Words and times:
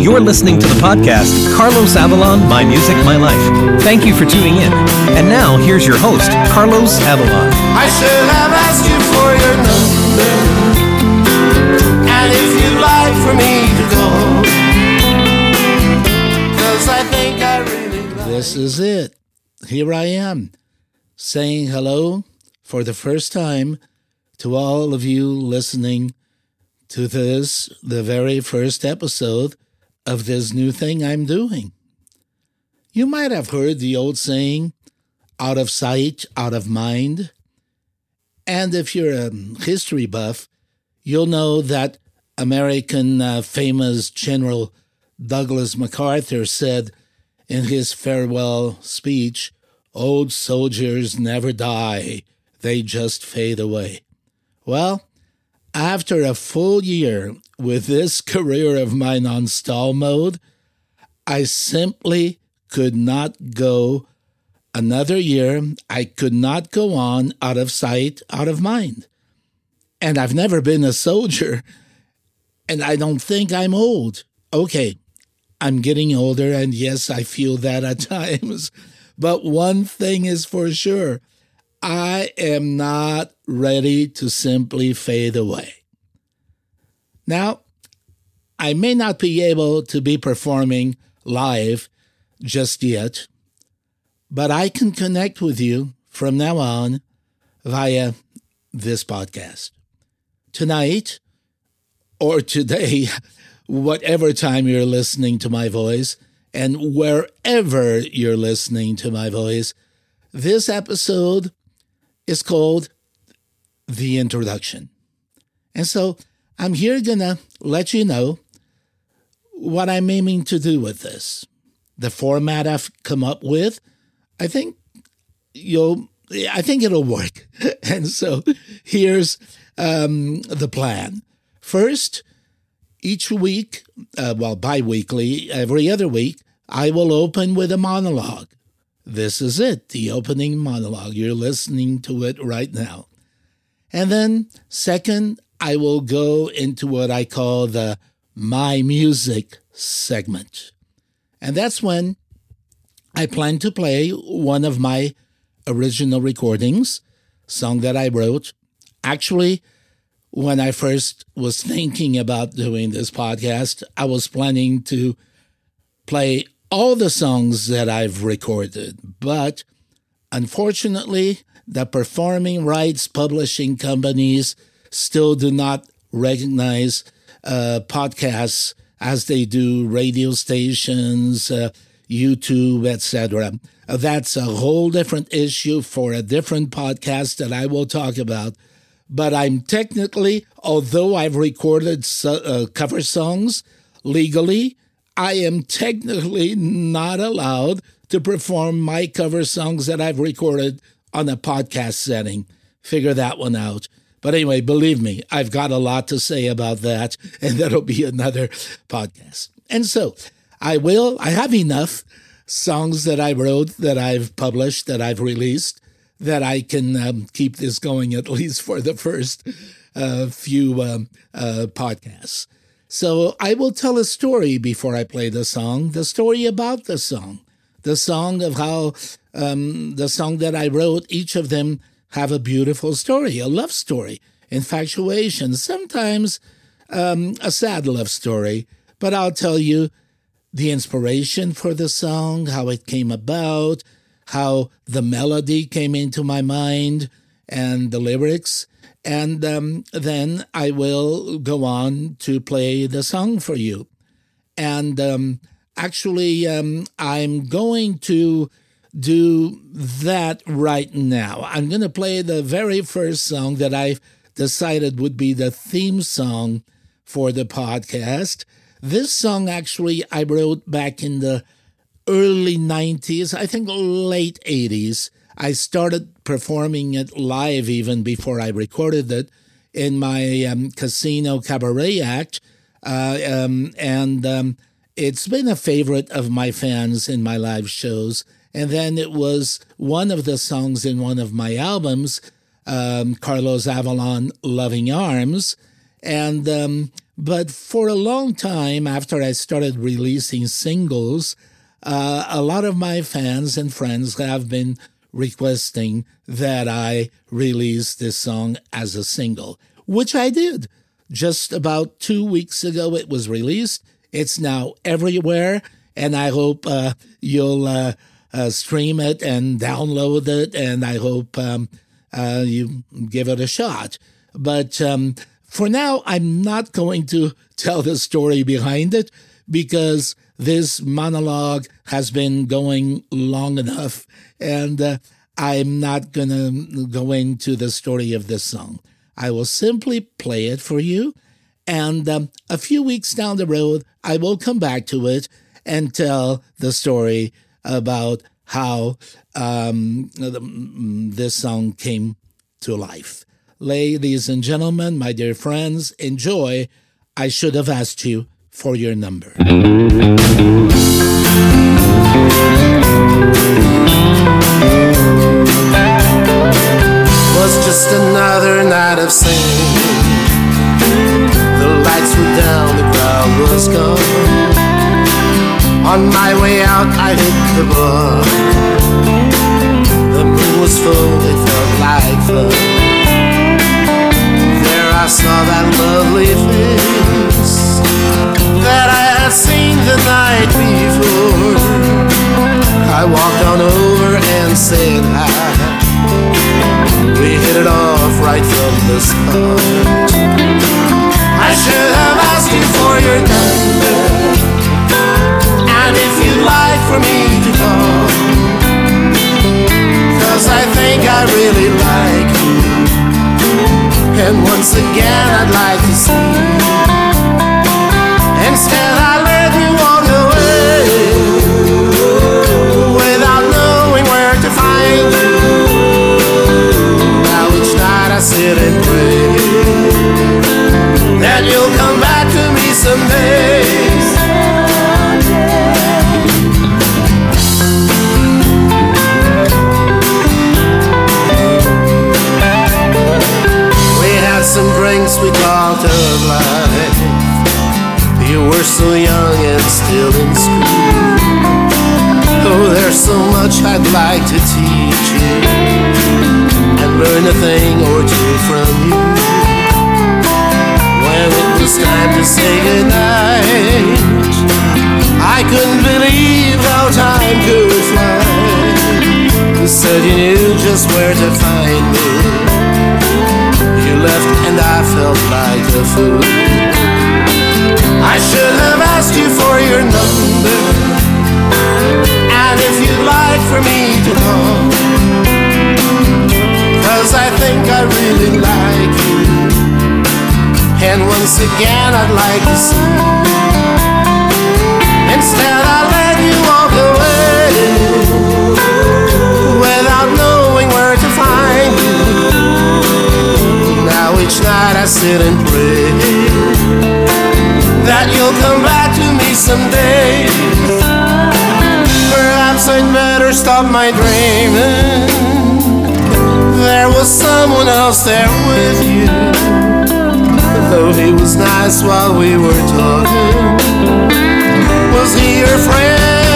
You're 0.00 0.18
listening 0.18 0.58
to 0.58 0.66
the 0.66 0.80
podcast 0.80 1.54
Carlos 1.54 1.94
Avalon, 1.94 2.48
My 2.48 2.64
Music, 2.64 2.96
My 3.04 3.16
Life. 3.16 3.82
Thank 3.82 4.06
you 4.06 4.14
for 4.14 4.24
tuning 4.24 4.56
in. 4.56 4.72
And 5.12 5.28
now, 5.28 5.58
here's 5.58 5.86
your 5.86 5.98
host, 5.98 6.30
Carlos 6.50 6.98
Avalon. 7.02 7.52
I 7.76 7.86
should 7.86 8.08
have 8.08 8.50
asked 8.64 8.88
you 8.88 8.98
for 9.12 9.28
your 9.44 9.56
number. 9.68 10.30
And 12.08 12.32
if 12.32 12.50
you'd 12.62 12.80
like 12.80 13.14
for 13.26 13.34
me 13.36 13.68
to 13.76 13.84
go. 13.92 14.08
Cause 16.58 16.88
I 16.88 17.04
think 17.10 17.42
I 17.42 17.58
really 17.58 18.08
like 18.14 18.26
This 18.26 18.56
is 18.56 18.80
it. 18.80 19.14
Here 19.68 19.92
I 19.92 20.04
am, 20.06 20.52
saying 21.14 21.66
hello 21.66 22.24
for 22.62 22.82
the 22.82 22.94
first 22.94 23.32
time 23.32 23.78
to 24.38 24.56
all 24.56 24.94
of 24.94 25.04
you 25.04 25.30
listening 25.30 26.14
to 26.88 27.06
this, 27.06 27.68
the 27.82 28.02
very 28.02 28.40
first 28.40 28.82
episode 28.82 29.56
of 30.06 30.26
this 30.26 30.52
new 30.52 30.72
thing 30.72 31.04
I'm 31.04 31.26
doing. 31.26 31.72
You 32.92 33.06
might 33.06 33.30
have 33.30 33.50
heard 33.50 33.78
the 33.78 33.96
old 33.96 34.18
saying, 34.18 34.72
out 35.38 35.58
of 35.58 35.70
sight, 35.70 36.24
out 36.36 36.52
of 36.52 36.68
mind. 36.68 37.32
And 38.46 38.74
if 38.74 38.94
you're 38.94 39.12
a 39.12 39.30
history 39.62 40.06
buff, 40.06 40.48
you'll 41.02 41.26
know 41.26 41.62
that 41.62 41.98
American 42.36 43.20
uh, 43.20 43.42
famous 43.42 44.10
General 44.10 44.74
Douglas 45.24 45.76
MacArthur 45.76 46.44
said 46.46 46.90
in 47.48 47.64
his 47.64 47.92
farewell 47.92 48.78
speech, 48.80 49.52
Old 49.92 50.32
soldiers 50.32 51.18
never 51.18 51.52
die, 51.52 52.22
they 52.60 52.82
just 52.82 53.24
fade 53.24 53.58
away. 53.58 54.00
Well, 54.64 55.08
after 55.74 56.22
a 56.22 56.34
full 56.34 56.82
year 56.84 57.34
with 57.58 57.86
this 57.86 58.20
career 58.34 58.76
of 58.76 58.94
mine 58.94 59.26
on 59.26 59.46
stall 59.46 59.92
mode, 59.92 60.38
I 61.26 61.44
simply 61.44 62.40
could 62.68 62.94
not 62.94 63.36
go 63.54 64.06
another 64.74 65.16
year. 65.16 65.62
I 65.88 66.04
could 66.04 66.32
not 66.32 66.70
go 66.70 66.94
on 66.94 67.34
out 67.42 67.56
of 67.56 67.70
sight, 67.70 68.20
out 68.30 68.48
of 68.48 68.60
mind. 68.60 69.06
And 70.00 70.16
I've 70.16 70.34
never 70.34 70.62
been 70.62 70.82
a 70.82 70.94
soldier, 70.94 71.62
and 72.68 72.82
I 72.82 72.96
don't 72.96 73.20
think 73.20 73.52
I'm 73.52 73.74
old. 73.74 74.24
Okay, 74.52 74.98
I'm 75.60 75.82
getting 75.82 76.14
older, 76.14 76.52
and 76.52 76.72
yes, 76.72 77.10
I 77.10 77.22
feel 77.22 77.58
that 77.58 77.84
at 77.84 78.00
times. 78.08 78.70
But 79.18 79.44
one 79.44 79.84
thing 79.84 80.24
is 80.24 80.46
for 80.46 80.70
sure 80.70 81.20
I 81.82 82.30
am 82.36 82.76
not 82.76 83.32
ready 83.50 84.06
to 84.06 84.30
simply 84.30 84.92
fade 84.92 85.34
away. 85.34 85.74
Now, 87.26 87.60
I 88.58 88.74
may 88.74 88.94
not 88.94 89.18
be 89.18 89.42
able 89.42 89.82
to 89.84 90.00
be 90.00 90.16
performing 90.16 90.96
live 91.24 91.88
just 92.42 92.82
yet, 92.82 93.26
but 94.30 94.50
I 94.50 94.68
can 94.68 94.92
connect 94.92 95.42
with 95.42 95.60
you 95.60 95.94
from 96.08 96.36
now 96.36 96.58
on 96.58 97.00
via 97.64 98.12
this 98.72 99.02
podcast. 99.02 99.72
Tonight 100.52 101.18
or 102.20 102.40
today, 102.40 103.06
whatever 103.66 104.32
time 104.32 104.68
you're 104.68 104.86
listening 104.86 105.38
to 105.40 105.50
my 105.50 105.68
voice, 105.68 106.16
and 106.54 106.94
wherever 106.94 107.98
you're 107.98 108.36
listening 108.36 108.96
to 108.96 109.10
my 109.10 109.28
voice, 109.28 109.74
this 110.32 110.68
episode 110.68 111.52
is 112.26 112.42
called 112.42 112.88
The 113.96 114.18
Introduction. 114.18 114.90
And 115.74 115.86
so 115.86 116.16
I'm 116.58 116.74
here 116.74 117.00
gonna 117.00 117.38
let 117.60 117.94
you 117.94 118.04
know 118.04 118.38
what 119.52 119.88
I'm 119.88 120.10
aiming 120.10 120.44
to 120.44 120.58
do 120.58 120.80
with 120.80 121.00
this. 121.00 121.46
The 121.96 122.10
format 122.10 122.66
I've 122.66 122.90
come 123.02 123.22
up 123.22 123.42
with, 123.42 123.80
I 124.38 124.46
think 124.46 124.76
you'll 125.54 126.08
I 126.52 126.62
think 126.62 126.82
it'll 126.82 127.04
work. 127.04 127.48
and 127.82 128.06
so 128.08 128.42
here's 128.84 129.38
um, 129.76 130.42
the 130.42 130.68
plan. 130.68 131.22
First, 131.60 132.22
each 133.02 133.30
week, 133.30 133.82
uh, 134.16 134.34
well, 134.36 134.56
bi 134.56 134.80
weekly, 134.80 135.50
every 135.50 135.90
other 135.90 136.06
week, 136.06 136.40
I 136.68 136.90
will 136.90 137.12
open 137.12 137.54
with 137.54 137.72
a 137.72 137.76
monologue. 137.76 138.48
This 139.04 139.40
is 139.40 139.58
it, 139.58 139.88
the 139.88 140.10
opening 140.10 140.56
monologue. 140.56 141.14
You're 141.14 141.34
listening 141.34 142.00
to 142.02 142.24
it 142.24 142.42
right 142.42 142.72
now. 142.72 143.06
And 143.92 144.10
then, 144.10 144.48
second, 144.68 145.40
I 145.60 145.76
will 145.76 146.00
go 146.00 146.48
into 146.48 146.86
what 146.86 147.10
I 147.10 147.24
call 147.24 147.66
the 147.66 147.98
My 148.34 148.82
Music 148.82 149.58
segment. 149.72 150.72
And 151.40 151.56
that's 151.56 151.82
when 151.82 152.16
I 153.14 153.26
plan 153.26 153.58
to 153.60 153.70
play 153.70 154.10
one 154.10 154.64
of 154.64 154.78
my 154.78 155.14
original 155.66 156.20
recordings, 156.20 157.00
song 157.46 157.80
that 157.80 157.96
I 157.96 158.08
wrote. 158.08 158.52
Actually, 159.02 159.62
when 160.30 160.60
I 160.60 160.70
first 160.70 161.24
was 161.34 161.62
thinking 161.62 162.16
about 162.16 162.52
doing 162.52 162.90
this 162.90 163.10
podcast, 163.10 163.82
I 163.96 164.04
was 164.04 164.28
planning 164.28 164.82
to 164.84 165.16
play 166.06 166.44
all 166.70 166.94
the 166.94 167.10
songs 167.10 167.66
that 167.66 167.88
I've 167.88 168.22
recorded, 168.22 168.98
but 169.18 169.64
unfortunately, 170.30 171.40
the 171.70 171.86
performing 171.86 172.64
rights 172.64 173.06
publishing 173.06 173.76
companies 173.76 174.56
still 174.90 175.36
do 175.36 175.52
not 175.52 175.86
recognize 176.12 177.04
uh, 177.44 177.80
podcasts 177.86 178.74
as 179.00 179.26
they 179.26 179.44
do 179.44 179.86
radio 179.86 180.32
stations, 180.32 181.48
uh, 181.50 181.70
YouTube, 182.08 182.86
etc. 182.86 183.52
Uh, 183.88 183.96
that's 183.96 184.36
a 184.36 184.42
whole 184.42 184.90
different 184.90 185.32
issue 185.32 185.80
for 185.80 186.12
a 186.12 186.22
different 186.22 186.70
podcast 186.70 187.36
that 187.36 187.52
I 187.52 187.66
will 187.66 187.86
talk 187.86 188.18
about. 188.18 188.56
But 189.08 189.32
I'm 189.32 189.60
technically, 189.60 190.46
although 190.64 191.14
I've 191.14 191.36
recorded 191.36 192.04
so, 192.04 192.34
uh, 192.34 192.66
cover 192.66 193.00
songs 193.00 193.62
legally, 194.02 194.76
I 195.16 195.34
am 195.34 195.62
technically 195.62 196.56
not 196.56 197.20
allowed 197.20 197.80
to 198.08 198.20
perform 198.20 198.80
my 198.80 199.06
cover 199.06 199.44
songs 199.44 199.86
that 199.86 200.00
I've 200.00 200.18
recorded 200.18 200.80
on 201.12 201.28
a 201.28 201.36
podcast 201.36 201.94
setting. 201.94 202.46
Figure 202.82 203.14
that 203.14 203.38
one 203.38 203.56
out. 203.56 203.88
But 204.20 204.34
anyway, 204.34 204.60
believe 204.60 205.00
me, 205.00 205.22
I've 205.30 205.50
got 205.50 205.70
a 205.70 205.78
lot 205.78 206.08
to 206.08 206.20
say 206.20 206.46
about 206.46 206.78
that, 206.78 207.16
and 207.42 207.58
that'll 207.58 207.82
be 207.82 208.04
another 208.04 208.48
podcast. 208.88 209.48
And 209.68 209.86
so 209.86 210.14
I 210.60 210.76
will, 210.76 211.16
I 211.20 211.30
have 211.30 211.54
enough 211.54 212.04
songs 212.46 213.04
that 213.04 213.20
I 213.20 213.32
wrote, 213.32 213.76
that 213.78 213.96
I've 213.96 214.34
published, 214.36 214.86
that 214.86 215.00
I've 215.00 215.20
released, 215.20 215.80
that 216.18 216.42
I 216.42 216.60
can 216.60 216.96
um, 216.96 217.26
keep 217.32 217.56
this 217.56 217.78
going 217.78 218.14
at 218.14 218.28
least 218.38 218.62
for 218.62 218.80
the 218.80 218.94
first 218.94 219.46
uh, 219.94 220.26
few 220.26 220.82
um, 220.82 221.08
uh, 221.32 221.66
podcasts. 221.70 222.46
So 222.88 223.36
I 223.38 223.54
will 223.54 223.70
tell 223.72 223.96
a 223.98 224.04
story 224.04 224.58
before 224.58 224.96
I 224.96 225.04
play 225.04 225.28
the 225.28 225.44
song, 225.44 225.92
the 225.92 226.04
story 226.04 226.44
about 226.44 226.84
the 226.84 226.98
song, 226.98 227.40
the 227.82 227.96
song 227.96 228.42
of 228.42 228.54
how 228.54 228.94
um, 229.34 229.96
the 229.96 230.08
song 230.08 230.38
that 230.38 230.54
I 230.54 230.68
wrote, 230.68 231.06
each 231.08 231.36
of 231.36 231.48
them 231.48 231.80
have 232.12 232.32
a 232.32 232.38
beautiful 232.38 232.94
story, 232.94 233.38
a 233.38 233.46
love 233.46 233.72
story, 233.72 234.20
infatuation, 234.50 235.54
sometimes 235.54 236.40
um, 236.88 237.34
a 237.40 237.50
sad 237.50 237.86
love 237.86 238.10
story. 238.10 238.66
But 238.98 239.14
I'll 239.14 239.32
tell 239.32 239.58
you 239.58 239.90
the 240.52 240.70
inspiration 240.70 241.52
for 241.52 241.74
the 241.74 241.88
song, 241.88 242.46
how 242.46 242.68
it 242.68 242.86
came 242.86 243.10
about, 243.12 243.82
how 244.26 244.70
the 244.84 245.02
melody 245.02 245.66
came 245.66 245.94
into 245.94 246.24
my 246.24 246.42
mind, 246.42 247.08
and 247.48 247.90
the 247.90 248.00
lyrics. 248.00 248.66
And 249.04 249.44
um, 249.44 249.84
then 249.92 250.44
I 250.52 250.70
will 250.72 251.38
go 251.38 251.64
on 251.64 252.16
to 252.20 252.40
play 252.40 252.86
the 252.86 253.02
song 253.02 253.38
for 253.38 253.54
you. 253.54 253.86
And 254.56 255.00
um, 255.00 255.40
actually, 255.76 256.46
um, 256.46 256.86
I'm 256.98 257.46
going 257.46 257.98
to 258.00 258.50
do 258.98 259.60
that 259.74 260.42
right 260.46 260.92
now. 260.94 261.42
I'm 261.44 261.68
going 261.68 261.80
to 261.80 261.88
play 261.88 262.22
the 262.22 262.42
very 262.42 262.80
first 262.82 263.24
song 263.24 263.56
that 263.56 263.74
I've 263.74 264.00
decided 264.34 265.00
would 265.00 265.16
be 265.16 265.32
the 265.32 265.50
theme 265.50 266.02
song 266.02 266.62
for 267.04 267.32
the 267.32 267.44
podcast. 267.44 268.44
This 268.80 269.12
song 269.12 269.48
actually 269.48 270.04
I 270.10 270.22
wrote 270.22 270.68
back 270.70 271.02
in 271.02 271.20
the 271.20 271.44
early 272.08 272.56
90s, 272.56 273.34
I 273.34 273.46
think 273.46 273.68
late 273.70 274.38
80s. 274.46 275.10
I 275.36 275.52
started 275.52 276.24
performing 276.24 276.94
it 276.94 277.16
live 277.16 277.68
even 277.68 278.02
before 278.02 278.40
I 278.40 278.48
recorded 278.48 279.10
it 279.12 279.30
in 279.72 279.98
my 279.98 280.44
um, 280.44 280.70
casino 280.70 281.40
cabaret 281.40 282.00
act. 282.00 282.40
Uh, 282.82 283.18
um, 283.30 283.72
and 283.78 284.24
um, 284.26 284.56
it's 284.96 285.28
been 285.28 285.48
a 285.48 285.56
favorite 285.56 286.10
of 286.10 286.30
my 286.30 286.50
fans 286.50 287.08
in 287.08 287.22
my 287.22 287.36
live 287.36 287.70
shows. 287.70 288.24
And 288.52 288.70
then 288.70 288.98
it 288.98 289.12
was 289.12 289.60
one 289.76 290.10
of 290.10 290.24
the 290.24 290.38
songs 290.38 290.84
in 290.84 290.98
one 290.98 291.18
of 291.18 291.32
my 291.32 291.56
albums, 291.56 292.20
um, 292.66 293.14
Carlos 293.14 293.66
Avalon 293.66 294.32
Loving 294.42 294.90
Arms. 294.90 295.56
And 296.02 296.48
um, 296.48 296.92
But 297.16 297.50
for 297.50 297.88
a 297.88 297.94
long 297.94 298.34
time 298.34 298.86
after 298.86 299.22
I 299.22 299.32
started 299.32 299.76
releasing 299.76 300.46
singles, 300.46 301.36
uh, 301.82 302.26
a 302.28 302.40
lot 302.40 302.64
of 302.64 302.76
my 302.76 303.02
fans 303.02 303.58
and 303.58 303.72
friends 303.72 304.18
have 304.18 304.48
been 304.48 304.78
requesting 305.12 306.04
that 306.26 306.66
I 306.68 307.10
release 307.30 307.94
this 307.94 308.16
song 308.16 308.56
as 308.72 308.94
a 308.94 309.04
single, 309.04 309.58
which 309.86 310.14
I 310.14 310.30
did. 310.30 310.66
Just 311.10 311.52
about 311.52 311.98
two 311.98 312.24
weeks 312.24 312.64
ago, 312.64 312.94
it 312.94 313.08
was 313.08 313.28
released. 313.28 313.84
It's 314.12 314.38
now 314.38 314.74
everywhere, 314.84 315.60
and 315.96 316.14
I 316.14 316.30
hope 316.30 316.66
uh, 316.66 316.94
you'll 317.20 317.66
uh, 317.66 317.92
uh, 318.32 318.50
stream 318.50 319.00
it 319.00 319.22
and 319.22 319.60
download 319.60 320.28
it, 320.28 320.54
and 320.54 320.84
I 320.84 320.98
hope 320.98 321.36
um, 321.38 321.68
uh, 322.12 322.42
you 322.46 322.84
give 323.08 323.28
it 323.28 323.40
a 323.40 323.46
shot. 323.46 323.98
But 324.34 324.80
um, 324.80 325.14
for 325.44 325.68
now, 325.68 326.02
I'm 326.06 326.42
not 326.42 326.72
going 326.72 327.06
to 327.06 327.32
tell 327.56 327.82
the 327.82 327.96
story 327.96 328.42
behind 328.42 328.94
it 328.94 329.10
because 329.48 330.14
this 330.38 330.80
monologue 330.80 331.66
has 331.86 332.10
been 332.10 332.46
going 332.46 333.04
long 333.10 333.58
enough, 333.58 334.06
and 334.38 334.80
uh, 334.80 334.98
I'm 335.36 335.80
not 335.80 336.12
going 336.12 336.28
to 336.28 336.86
go 336.86 337.12
into 337.12 337.56
the 337.56 337.70
story 337.70 338.12
of 338.12 338.26
this 338.26 338.44
song. 338.44 338.80
I 339.16 339.30
will 339.30 339.44
simply 339.44 340.00
play 340.00 340.46
it 340.46 340.60
for 340.60 340.80
you, 340.80 341.14
and 341.66 342.08
um, 342.08 342.30
a 342.48 342.56
few 342.56 342.82
weeks 342.82 343.12
down 343.12 343.36
the 343.36 343.46
road, 343.46 343.84
I 344.02 344.16
will 344.16 344.38
come 344.38 344.58
back 344.58 344.86
to 344.86 345.06
it 345.08 345.28
and 345.66 345.92
tell 345.92 346.42
the 346.58 346.72
story 346.72 347.32
about 347.64 348.22
how 348.44 348.96
um, 349.34 350.10
this 350.14 351.34
song 351.34 351.72
came 351.72 352.16
to 352.60 352.76
life. 352.76 353.24
Ladies 353.58 354.28
and 354.28 354.42
gentlemen, 354.42 354.98
my 354.98 355.12
dear 355.12 355.34
friends, 355.34 355.92
enjoy. 355.92 356.68
I 357.16 357.28
should 357.28 357.54
have 357.54 357.68
asked 357.68 358.04
you 358.04 358.26
for 358.50 358.74
your 358.74 358.94
number. 358.94 359.34
was 367.40 367.66
just 367.66 367.88
another 367.92 368.62
night 368.64 368.98
of 368.98 369.10
singing. 369.10 369.74
The 371.60 371.68
lights 371.84 372.12
were 372.16 372.32
down, 372.36 372.76
the 372.76 372.86
crowd 372.92 373.50
was 373.50 373.68
gone. 373.68 374.39
On 375.90 376.06
my 376.06 376.40
way 376.40 376.62
out, 376.62 376.86
I 376.86 377.18
hit 377.18 377.36
the 377.58 377.66
bar. 377.74 378.22
The 380.14 380.24
moon 380.24 380.60
was 380.60 380.78
full, 380.78 381.18
it 381.30 381.38
felt 381.46 381.72
like 381.82 382.18
fun. 382.30 382.46
There 384.62 384.90
I 384.94 385.06
saw 385.10 385.36
that 385.50 385.66
lovely 385.82 386.30
face 386.46 387.82
that 388.62 388.86
I 388.86 389.04
had 389.18 389.32
seen 389.34 389.74
the 389.90 389.98
night 390.06 390.50
before. 390.62 391.58
I 392.86 393.02
walked 393.02 393.42
on 393.50 393.58
over 393.58 394.14
and 394.14 394.56
said 394.56 395.02
hi. 395.02 395.50
We 397.18 397.34
hit 397.34 397.56
it 397.62 397.66
off 397.66 398.14
right 398.22 398.46
from 398.46 398.74
the 398.86 399.00
start. 399.02 399.58
I 401.42 401.50
should 401.50 401.89
really 411.52 411.68
like 411.68 412.30
you, 412.42 412.60
and 414.22 414.42
once 414.44 414.74
again 414.74 415.28
I'd 415.38 415.50
like 415.52 415.80
to 415.80 415.94
see 415.94 416.74
you. 416.74 416.79
For 483.50 483.60
me 483.66 483.98
to 484.06 484.12
call, 484.14 484.70
cause 486.86 487.10
I 487.18 487.26
think 487.42 487.66
I 487.66 487.82
really 487.98 488.38
like 488.38 488.94
you. 489.02 489.26
And 490.86 491.02
once 491.02 491.34
again, 491.42 491.90
I'd 492.00 492.14
like 492.14 492.44
to 492.46 492.56
see. 492.66 492.94
Instead, 495.10 495.62
I 495.66 495.78
let 495.96 496.16
you 496.22 496.36
walk 496.46 496.72
away 496.90 497.50
without 499.66 500.08
knowing 500.14 500.68
where 500.70 500.94
to 500.94 501.08
find 501.18 501.74
you. 501.74 501.98
Now 503.90 504.14
each 504.22 504.38
night 504.46 504.76
I 504.78 504.86
sit 504.86 505.20
and 505.20 505.36
pray 505.50 505.90
that 507.90 508.06
you'll 508.14 508.38
come 508.46 508.62
back 508.62 508.94
to 508.94 509.06
me 509.18 509.34
someday. 509.34 510.30
Perhaps 512.14 512.68
I'd 512.68 512.86
better 513.30 513.38
stop 513.38 513.70
my 513.70 513.90
dreaming. 513.92 515.06
There 516.58 516.88
was 516.88 517.08
someone 517.08 517.68
else 517.68 518.04
there 518.04 518.28
with 518.48 518.82
you. 518.84 519.06
Though 520.70 520.92
he 520.92 521.12
was 521.12 521.36
nice 521.36 521.82
while 521.82 522.18
we 522.18 522.36
were 522.36 522.62
talking. 522.68 523.56
Was 524.94 525.14
he 525.14 525.38
your 525.38 525.58
friend 525.58 526.29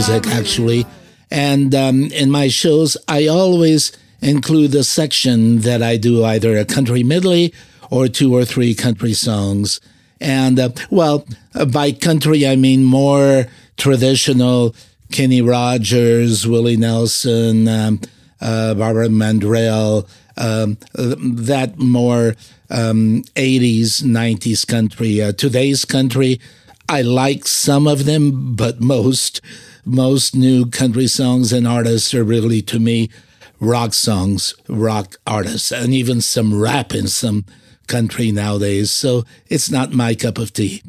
music, 0.00 0.26
actually. 0.28 0.86
And 1.30 1.74
um, 1.74 2.04
in 2.04 2.30
my 2.30 2.48
shows, 2.48 2.96
I 3.06 3.26
always 3.26 3.92
include 4.22 4.74
a 4.74 4.82
section 4.82 5.58
that 5.58 5.82
I 5.82 5.98
do 5.98 6.24
either 6.24 6.56
a 6.56 6.64
country 6.64 7.02
medley 7.02 7.52
or 7.90 8.08
two 8.08 8.34
or 8.34 8.46
three 8.46 8.74
country 8.74 9.12
songs. 9.12 9.78
And, 10.18 10.58
uh, 10.58 10.70
well, 10.90 11.26
uh, 11.54 11.66
by 11.66 11.92
country, 11.92 12.48
I 12.48 12.56
mean 12.56 12.82
more 12.82 13.46
traditional 13.76 14.74
Kenny 15.12 15.42
Rogers, 15.42 16.46
Willie 16.46 16.78
Nelson, 16.78 17.68
um, 17.68 18.00
uh, 18.40 18.72
Barbara 18.72 19.08
Mandrell, 19.08 20.08
um, 20.38 20.78
that 20.94 21.78
more 21.78 22.36
um, 22.70 23.22
80s, 23.36 24.02
90s 24.02 24.66
country. 24.66 25.20
Uh, 25.20 25.32
today's 25.32 25.84
country, 25.84 26.40
I 26.88 27.02
like 27.02 27.46
some 27.46 27.86
of 27.86 28.06
them, 28.06 28.56
but 28.56 28.80
most 28.80 29.42
most 29.90 30.34
new 30.34 30.66
country 30.66 31.06
songs 31.06 31.52
and 31.52 31.66
artists 31.66 32.14
are 32.14 32.24
really 32.24 32.62
to 32.62 32.78
me 32.78 33.10
rock 33.60 33.92
songs, 33.92 34.54
rock 34.68 35.16
artists, 35.26 35.70
and 35.70 35.92
even 35.92 36.20
some 36.20 36.58
rap 36.58 36.94
in 36.94 37.06
some 37.06 37.44
country 37.86 38.32
nowadays. 38.32 38.90
So 38.90 39.24
it's 39.48 39.70
not 39.70 39.92
my 39.92 40.14
cup 40.14 40.38
of 40.38 40.52
tea. 40.52 40.82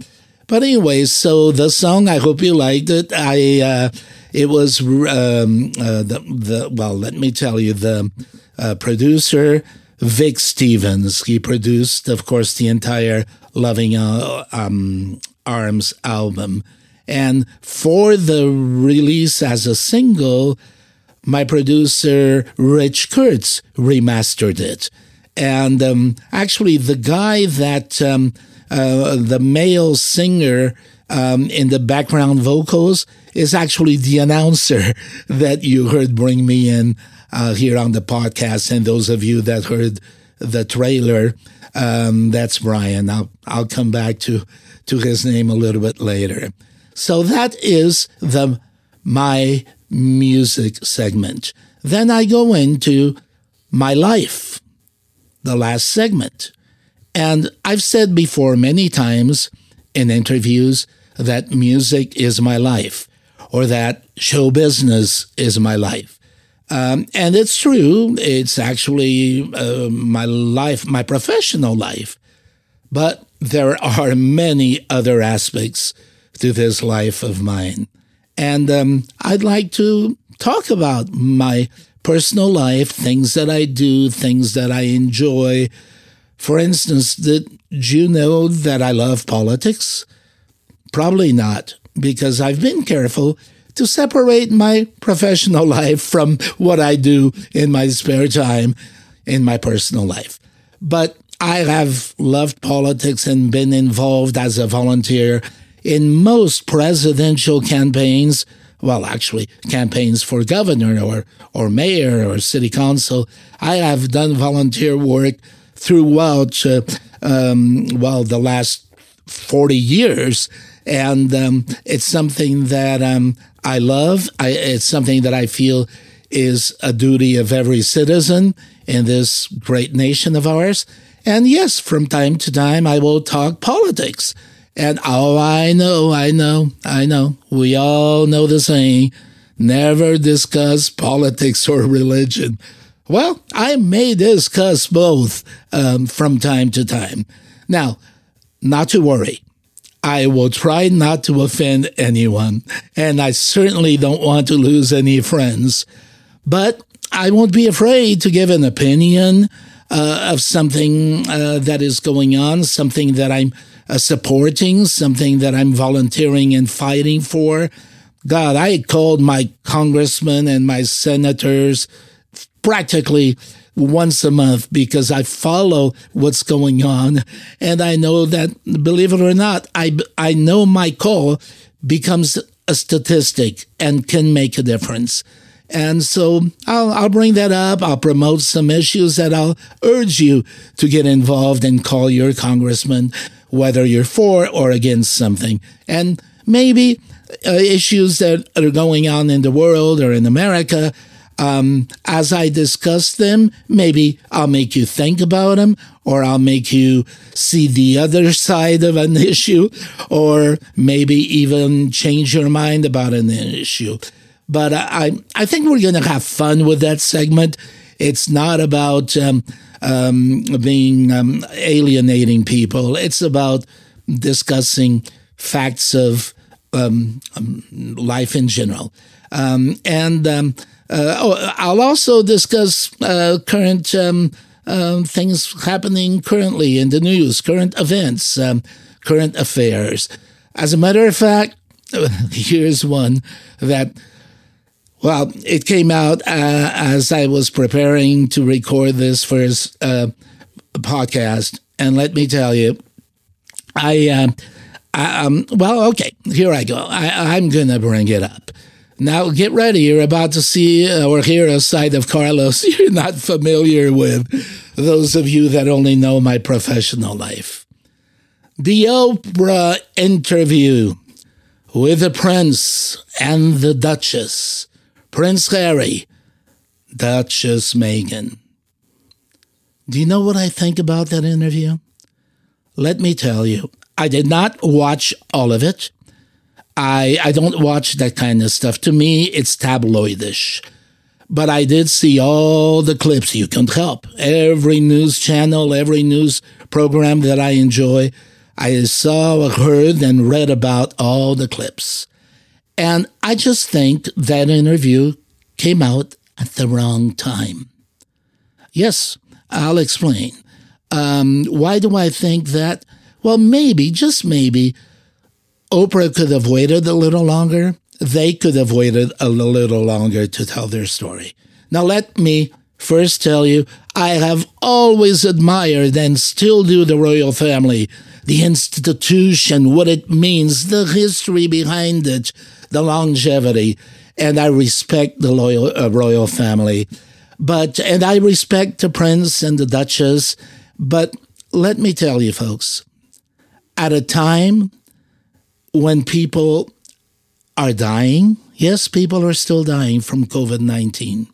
But 0.48 0.63
anyway, 0.63 1.05
so 1.05 1.51
the 1.51 1.70
song, 1.70 2.08
I 2.08 2.17
hope 2.17 2.41
you 2.41 2.53
liked 2.53 2.89
it. 2.89 3.12
I 3.13 3.62
uh, 3.62 3.89
it 4.34 4.48
was 4.48 4.81
um, 4.81 5.72
uh, 5.79 6.03
the 6.03 6.20
the 6.27 6.70
well, 6.72 6.98
let 6.98 7.13
me 7.13 7.31
tell 7.31 7.60
you 7.60 7.74
the 7.74 8.12
uh, 8.58 8.75
producer 8.75 9.63
Vic 10.00 10.39
Stevens. 10.39 11.24
He 11.24 11.39
produced, 11.39 12.10
of 12.10 12.25
course, 12.25 12.53
the 12.55 12.67
entire 12.67 13.24
Loving 13.53 13.96
uh, 13.96 14.46
um, 14.51 15.22
Arms 15.46 15.93
album. 16.03 16.63
And 17.08 17.46
for 17.62 18.15
the 18.15 18.48
release 18.48 19.41
as 19.41 19.67
a 19.67 19.75
single, 19.75 20.58
my 21.25 21.43
producer 21.43 22.46
Rich 22.58 23.12
Kurtz 23.12 23.62
remastered 23.75 24.60
it. 24.60 24.89
And 25.38 25.81
um, 25.81 26.15
actually, 26.31 26.77
the 26.77 26.96
guy 26.96 27.46
that 27.46 28.01
um, 28.01 28.34
uh, 28.70 29.15
the 29.15 29.39
male 29.39 29.96
singer 29.96 30.74
um, 31.10 31.50
in 31.50 31.70
the 31.70 31.79
background 31.79 32.39
vocals 32.39 33.05
is 33.34 33.53
actually 33.53 33.98
the 33.98 34.17
announcer 34.17 34.93
that 35.27 35.63
you 35.63 35.89
heard 35.89 36.15
bring 36.15 36.46
me 36.46 36.70
in 36.70 36.96
uh, 37.31 37.53
here 37.53 37.77
on 37.77 37.91
the 37.91 38.01
podcast. 38.01 38.75
And 38.75 38.86
those 38.86 39.10
of 39.10 39.24
you 39.24 39.41
that 39.41 39.65
heard 39.65 40.00
the 40.39 40.65
trailer, 40.65 41.34
um, 41.75 42.31
that's 42.31 42.60
Brian. 42.60 43.10
I'll 43.10 43.29
I'll 43.48 43.67
come 43.67 43.91
back 43.91 44.20
to 44.20 44.43
to 44.88 44.98
his 44.98 45.25
name 45.25 45.50
a 45.50 45.55
little 45.55 45.81
bit 45.81 46.00
later. 46.00 46.50
So 46.93 47.24
that 47.24 47.55
is 47.63 48.07
the 48.19 48.60
my 49.03 49.65
music 49.89 50.86
segment. 50.86 51.53
Then 51.83 52.10
I 52.10 52.25
go 52.25 52.53
into 52.53 53.15
my 53.71 53.93
life, 53.93 54.60
the 55.43 55.55
last 55.55 55.88
segment. 55.88 56.51
And 57.13 57.50
I've 57.65 57.83
said 57.83 58.15
before 58.15 58.55
many 58.55 58.89
times 58.89 59.50
in 59.93 60.10
interviews 60.10 60.88
that 61.17 61.51
music 61.51 62.15
is 62.15 62.41
my 62.41 62.57
life 62.57 63.07
or 63.51 63.65
that 63.65 64.05
show 64.17 64.51
business 64.51 65.27
is 65.36 65.60
my 65.60 65.75
life. 65.75 66.19
Um, 66.69 67.05
and 67.13 67.36
it's 67.36 67.57
true. 67.57 68.15
It's 68.17 68.57
actually 68.57 69.51
uh, 69.53 69.89
my 69.89 70.24
life, 70.24 70.88
my 70.88 71.03
professional 71.03 71.75
life. 71.75 72.17
But 72.91 73.25
there 73.39 73.81
are 73.83 74.15
many 74.15 74.86
other 74.89 75.21
aspects 75.21 75.93
to 76.41 76.51
this 76.51 76.83
life 76.83 77.24
of 77.24 77.41
mine. 77.41 77.88
And 78.38 78.69
um, 78.69 79.03
I'd 79.21 79.43
like 79.43 79.71
to 79.74 80.17
talk 80.39 80.69
about 80.69 81.12
my 81.12 81.69
personal 82.03 82.50
life, 82.50 82.89
things 82.89 83.33
that 83.36 83.50
I 83.50 83.65
do, 83.65 84.10
things 84.10 84.53
that 84.55 84.71
I 84.71 84.81
enjoy. 84.81 85.69
For 86.38 86.57
instance, 86.57 87.15
did 87.15 87.60
you 87.69 88.07
know 88.07 88.48
that 88.48 88.81
I 88.81 88.91
love 88.91 89.27
politics? 89.27 90.05
Probably 90.91 91.31
not, 91.31 91.75
because 91.93 92.41
I've 92.41 92.62
been 92.62 92.83
careful 92.83 93.38
to 93.75 93.86
separate 93.86 94.51
my 94.51 94.88
professional 95.00 95.65
life 95.79 96.01
from 96.01 96.38
what 96.57 96.79
I 96.79 96.95
do 96.95 97.31
in 97.53 97.71
my 97.71 97.88
spare 97.89 98.27
time 98.27 98.75
in 99.25 99.43
my 99.43 99.57
personal 99.57 100.05
life. 100.05 100.39
But 100.81 101.17
I 101.39 101.57
have 101.57 102.13
loved 102.17 102.62
politics 102.62 103.27
and 103.27 103.51
been 103.51 103.74
involved 103.74 104.38
as 104.38 104.57
a 104.57 104.67
volunteer 104.67 105.41
in 105.83 106.13
most 106.13 106.67
presidential 106.67 107.61
campaigns. 107.61 108.45
Well, 108.81 109.05
actually, 109.05 109.47
campaigns 109.69 110.23
for 110.23 110.43
governor 110.43 111.03
or, 111.03 111.25
or 111.53 111.69
mayor 111.69 112.27
or 112.27 112.39
city 112.39 112.69
council. 112.69 113.29
I 113.59 113.75
have 113.75 114.09
done 114.09 114.33
volunteer 114.33 114.97
work 114.97 115.35
throughout, 115.75 116.65
uh, 116.65 116.81
um, 117.21 117.88
well, 117.93 118.23
the 118.23 118.39
last 118.39 118.85
40 119.27 119.75
years. 119.75 120.50
And 120.85 121.33
um, 121.33 121.65
it's 121.85 122.05
something 122.05 122.65
that 122.65 123.01
um, 123.03 123.35
I 123.63 123.77
love. 123.77 124.29
I, 124.39 124.50
it's 124.50 124.85
something 124.85 125.21
that 125.21 125.33
I 125.33 125.45
feel 125.45 125.88
is 126.31 126.75
a 126.81 126.93
duty 126.93 127.35
of 127.35 127.51
every 127.51 127.81
citizen 127.81 128.55
in 128.88 129.05
this 129.05 129.47
great 129.47 129.93
nation 129.93 130.35
of 130.35 130.47
ours. 130.47 130.85
And 131.25 131.47
yes, 131.47 131.79
from 131.79 132.07
time 132.07 132.38
to 132.38 132.51
time, 132.51 132.88
I 132.88 132.97
will 132.97 133.21
talk 133.21 133.61
politics. 133.61 134.33
And 134.75 134.99
oh, 135.05 135.37
I 135.37 135.73
know, 135.73 136.13
I 136.13 136.31
know, 136.31 136.71
I 136.85 137.05
know. 137.05 137.35
We 137.49 137.75
all 137.75 138.25
know 138.25 138.47
the 138.47 138.59
saying 138.59 139.11
never 139.57 140.17
discuss 140.17 140.89
politics 140.89 141.67
or 141.67 141.81
religion. 141.81 142.59
Well, 143.07 143.43
I 143.53 143.75
may 143.75 144.15
discuss 144.15 144.87
both 144.87 145.43
um, 145.73 146.07
from 146.07 146.39
time 146.39 146.71
to 146.71 146.85
time. 146.85 147.25
Now, 147.67 147.97
not 148.61 148.89
to 148.89 149.01
worry. 149.01 149.41
I 150.03 150.27
will 150.27 150.49
try 150.49 150.87
not 150.87 151.23
to 151.25 151.43
offend 151.43 151.91
anyone, 151.97 152.63
and 152.95 153.21
I 153.21 153.31
certainly 153.31 153.97
don't 153.97 154.21
want 154.21 154.47
to 154.47 154.55
lose 154.55 154.91
any 154.91 155.21
friends. 155.21 155.85
But 156.45 156.81
I 157.11 157.29
won't 157.29 157.53
be 157.53 157.67
afraid 157.67 158.21
to 158.21 158.31
give 158.31 158.49
an 158.49 158.63
opinion 158.63 159.49
uh, 159.91 160.29
of 160.31 160.41
something 160.41 161.29
uh, 161.29 161.59
that 161.59 161.81
is 161.81 161.99
going 161.99 162.35
on, 162.35 162.63
something 162.63 163.13
that 163.13 163.31
I'm 163.31 163.53
uh, 163.91 163.98
supporting, 163.98 164.86
something 164.86 165.39
that 165.39 165.53
I'm 165.53 165.74
volunteering 165.74 166.55
and 166.55 166.69
fighting 166.69 167.21
for. 167.21 167.69
God, 168.25 168.55
I 168.55 168.81
called 168.81 169.19
my 169.19 169.50
congressmen 169.63 170.48
and 170.48 170.65
my 170.65 170.83
senators 170.83 171.88
practically 172.62 173.38
once 173.75 174.24
a 174.24 174.31
month 174.31 174.71
because 174.71 175.12
I 175.12 175.24
follow 175.24 175.93
what's 176.13 176.43
going 176.43 176.83
on. 176.83 177.19
And 177.60 177.81
I 177.81 177.95
know 177.95 178.25
that, 178.25 178.55
believe 178.63 179.13
it 179.13 179.21
or 179.21 179.33
not, 179.33 179.67
I, 179.75 179.98
I 180.17 180.33
know 180.33 180.65
my 180.65 180.91
call 180.91 181.41
becomes 181.86 182.38
a 182.67 182.75
statistic 182.75 183.65
and 183.79 184.07
can 184.07 184.33
make 184.33 184.57
a 184.57 184.63
difference. 184.63 185.24
And 185.69 186.03
so 186.03 186.41
I'll, 186.67 186.91
I'll 186.91 187.10
bring 187.10 187.33
that 187.36 187.51
up. 187.51 187.81
I'll 187.81 187.98
promote 187.98 188.41
some 188.41 188.69
issues 188.69 189.15
that 189.15 189.33
I'll 189.33 189.57
urge 189.83 190.19
you 190.19 190.43
to 190.77 190.88
get 190.88 191.05
involved 191.05 191.63
and 191.63 191.83
call 191.83 192.10
your 192.10 192.33
congressman, 192.33 193.13
whether 193.51 193.86
you're 193.86 194.03
for 194.03 194.48
or 194.48 194.72
against 194.72 195.15
something. 195.15 195.62
And 195.88 196.22
maybe 196.46 197.00
uh, 197.46 197.51
issues 197.51 198.20
that 198.20 198.50
are 198.58 198.72
going 198.72 199.08
on 199.08 199.29
in 199.29 199.41
the 199.41 199.51
world 199.51 200.01
or 200.01 200.12
in 200.12 200.25
America 200.25 200.91
um, 201.41 201.88
as 202.05 202.31
I 202.31 202.50
discuss 202.50 203.15
them, 203.15 203.51
maybe 203.67 204.20
I'll 204.31 204.48
make 204.48 204.75
you 204.75 204.86
think 204.86 205.20
about 205.20 205.55
them, 205.55 205.75
or 206.05 206.24
I'll 206.24 206.38
make 206.38 206.72
you 206.72 207.03
see 207.34 207.67
the 207.67 207.98
other 207.98 208.31
side 208.48 208.84
of 208.84 208.96
an 208.96 209.17
issue, 209.34 209.70
or 210.10 210.58
maybe 210.75 211.15
even 211.15 211.91
change 211.91 212.36
your 212.36 212.50
mind 212.50 212.86
about 212.86 213.13
an 213.13 213.29
issue. 213.29 213.98
But 214.48 214.72
I, 214.74 215.12
I 215.34 215.46
think 215.46 215.67
we're 215.67 215.81
going 215.81 216.01
to 216.01 216.08
have 216.08 216.24
fun 216.24 216.65
with 216.65 216.79
that 216.81 217.01
segment. 217.01 217.58
It's 217.98 218.29
not 218.29 218.60
about 218.60 219.15
um, 219.17 219.43
um, 219.81 220.43
being 220.61 221.11
um, 221.11 221.45
alienating 221.51 222.43
people. 222.43 222.95
It's 222.95 223.21
about 223.21 223.65
discussing 224.07 225.03
facts 225.38 225.93
of 225.93 226.33
um, 226.73 227.19
um, 227.35 227.63
life 227.97 228.35
in 228.35 228.47
general. 228.47 228.93
Um, 229.31 229.75
and 229.85 230.27
uh, 230.27 231.15
oh, 231.19 231.53
I'll 231.57 231.81
also 231.81 232.21
discuss 232.21 232.91
uh, 233.01 233.39
current 233.47 233.95
um, 233.95 234.31
uh, 234.67 235.03
things 235.03 235.63
happening 235.63 236.21
currently 236.21 236.77
in 236.77 236.89
the 236.89 237.00
news, 237.00 237.41
current 237.41 237.79
events, 237.79 238.38
um, 238.38 238.61
current 239.05 239.35
affairs. 239.35 240.09
As 240.55 240.73
a 240.73 240.77
matter 240.77 241.07
of 241.07 241.15
fact, 241.15 241.55
here's 242.31 242.85
one 242.85 243.21
that, 243.59 243.93
well, 245.03 245.31
it 245.46 245.65
came 245.65 245.91
out 245.91 246.22
uh, 246.22 246.72
as 246.74 247.12
I 247.12 247.27
was 247.27 247.50
preparing 247.50 248.27
to 248.29 248.46
record 248.46 248.96
this 248.96 249.24
first 249.24 249.77
uh, 249.84 250.08
podcast. 250.74 251.60
And 251.79 251.96
let 251.96 252.13
me 252.13 252.27
tell 252.27 252.53
you, 252.53 252.77
I, 253.75 254.10
uh, 254.10 254.27
Um, 254.93 255.46
well, 255.51 255.84
okay, 255.89 256.12
here 256.25 256.51
I 256.51 256.63
go. 256.65 256.75
I, 256.75 257.36
I'm 257.36 257.50
going 257.50 257.70
to 257.70 257.79
bring 257.79 258.08
it 258.10 258.24
up. 258.24 258.51
Now, 259.00 259.31
get 259.31 259.51
ready. 259.51 259.79
You're 259.79 260.03
about 260.03 260.34
to 260.34 260.41
see 260.41 260.86
or 261.03 261.22
hear 261.22 261.48
a 261.48 261.60
side 261.60 261.96
of 261.96 262.08
Carlos 262.08 262.63
you're 262.79 262.91
not 262.91 263.15
familiar 263.15 263.91
with, 263.91 264.27
those 264.75 265.15
of 265.15 265.27
you 265.27 265.50
that 265.50 265.67
only 265.67 265.96
know 265.96 266.20
my 266.20 266.38
professional 266.38 267.15
life. 267.15 267.65
The 268.60 268.84
Oprah 268.86 269.79
interview 269.96 270.93
with 271.74 272.01
the 272.01 272.12
Prince 272.12 273.03
and 273.20 273.55
the 273.55 273.74
Duchess, 273.74 274.67
Prince 275.12 275.51
Harry, 275.51 276.08
Duchess 276.96 277.74
Meghan. 277.74 278.38
Do 279.89 280.00
you 280.00 280.06
know 280.06 280.22
what 280.22 280.38
I 280.38 280.48
think 280.48 280.80
about 280.80 281.10
that 281.10 281.25
interview? 281.25 281.80
Let 282.77 283.01
me 283.01 283.13
tell 283.13 283.46
you, 283.46 283.70
I 283.98 284.08
did 284.08 284.25
not 284.25 284.58
watch 284.63 285.13
all 285.34 285.51
of 285.51 285.63
it. 285.63 285.91
I 286.77 287.18
I 287.24 287.34
don't 287.34 287.62
watch 287.62 287.96
that 287.96 288.15
kind 288.15 288.41
of 288.41 288.51
stuff. 288.51 288.80
To 288.82 288.94
me, 288.94 289.25
it's 289.25 289.58
tabloidish. 289.58 290.65
But 291.30 291.50
I 291.50 291.65
did 291.65 291.89
see 291.89 292.18
all 292.18 292.82
the 292.82 292.96
clips. 292.96 293.36
You 293.36 293.48
can't 293.48 293.74
help. 293.74 294.08
Every 294.18 294.80
news 294.80 295.20
channel, 295.20 295.74
every 295.74 296.03
news 296.03 296.41
program 296.70 297.20
that 297.22 297.39
I 297.39 297.51
enjoy, 297.51 298.12
I 298.58 298.84
saw, 298.84 299.50
heard, 299.50 300.01
and 300.01 300.30
read 300.30 300.50
about 300.50 300.94
all 300.98 301.36
the 301.36 301.48
clips. 301.50 302.08
And 302.77 303.07
I 303.21 303.35
just 303.35 303.69
think 303.69 304.05
that 304.15 304.49
interview 304.49 305.13
came 305.57 305.81
out 305.81 306.15
at 306.37 306.49
the 306.49 306.67
wrong 306.67 307.13
time. 307.13 307.69
Yes, 308.73 309.17
I'll 309.49 309.77
explain. 309.77 310.31
Um, 310.89 311.45
why 311.45 311.79
do 311.79 311.95
I 311.95 312.09
think 312.09 312.49
that? 312.49 312.85
Well, 313.23 313.37
maybe, 313.37 313.91
just 313.91 314.25
maybe, 314.25 314.73
Oprah 315.71 316.13
could 316.13 316.31
have 316.31 316.47
waited 316.47 316.87
a 316.87 316.93
little 316.93 317.23
longer. 317.23 317.75
They 317.99 318.33
could 318.33 318.55
have 318.55 318.71
waited 318.71 319.13
a 319.19 319.29
little 319.29 319.83
longer 319.83 320.25
to 320.25 320.45
tell 320.45 320.67
their 320.67 320.87
story. 320.87 321.33
Now, 321.69 321.83
let 321.83 322.17
me 322.17 322.51
first 322.77 323.21
tell 323.21 323.45
you, 323.45 323.65
I 323.95 324.09
have 324.09 324.47
always 324.61 325.23
admired 325.23 325.95
and 325.95 326.19
still 326.19 326.63
do 326.63 326.83
the 326.83 326.97
royal 326.97 327.31
family, 327.31 327.89
the 328.25 328.43
institution, 328.43 329.75
what 329.75 329.87
it 329.87 330.09
means, 330.09 330.67
the 330.67 330.85
history 330.85 331.47
behind 331.47 332.07
it, 332.07 332.31
the 332.71 332.81
longevity, 332.81 333.77
and 334.17 334.39
I 334.39 334.47
respect 334.47 335.19
the 335.19 335.31
loyal, 335.31 335.77
uh, 335.77 335.89
royal 335.89 336.27
family. 336.27 336.87
But, 337.39 337.79
and 337.79 338.03
I 338.03 338.17
respect 338.17 338.81
the 338.81 338.89
prince 338.89 339.41
and 339.41 339.57
the 339.57 339.65
duchess, 339.65 340.35
but 340.77 341.15
let 341.51 341.77
me 341.77 341.93
tell 341.93 342.21
you, 342.21 342.33
folks, 342.33 342.83
at 343.77 343.93
a 343.93 344.01
time 344.01 344.71
when 345.73 346.03
people 346.03 346.69
are 347.57 347.73
dying, 347.73 348.37
yes, 348.55 348.87
people 348.87 349.25
are 349.25 349.33
still 349.33 349.63
dying 349.63 350.01
from 350.01 350.25
COVID 350.25 350.59
19. 350.59 351.27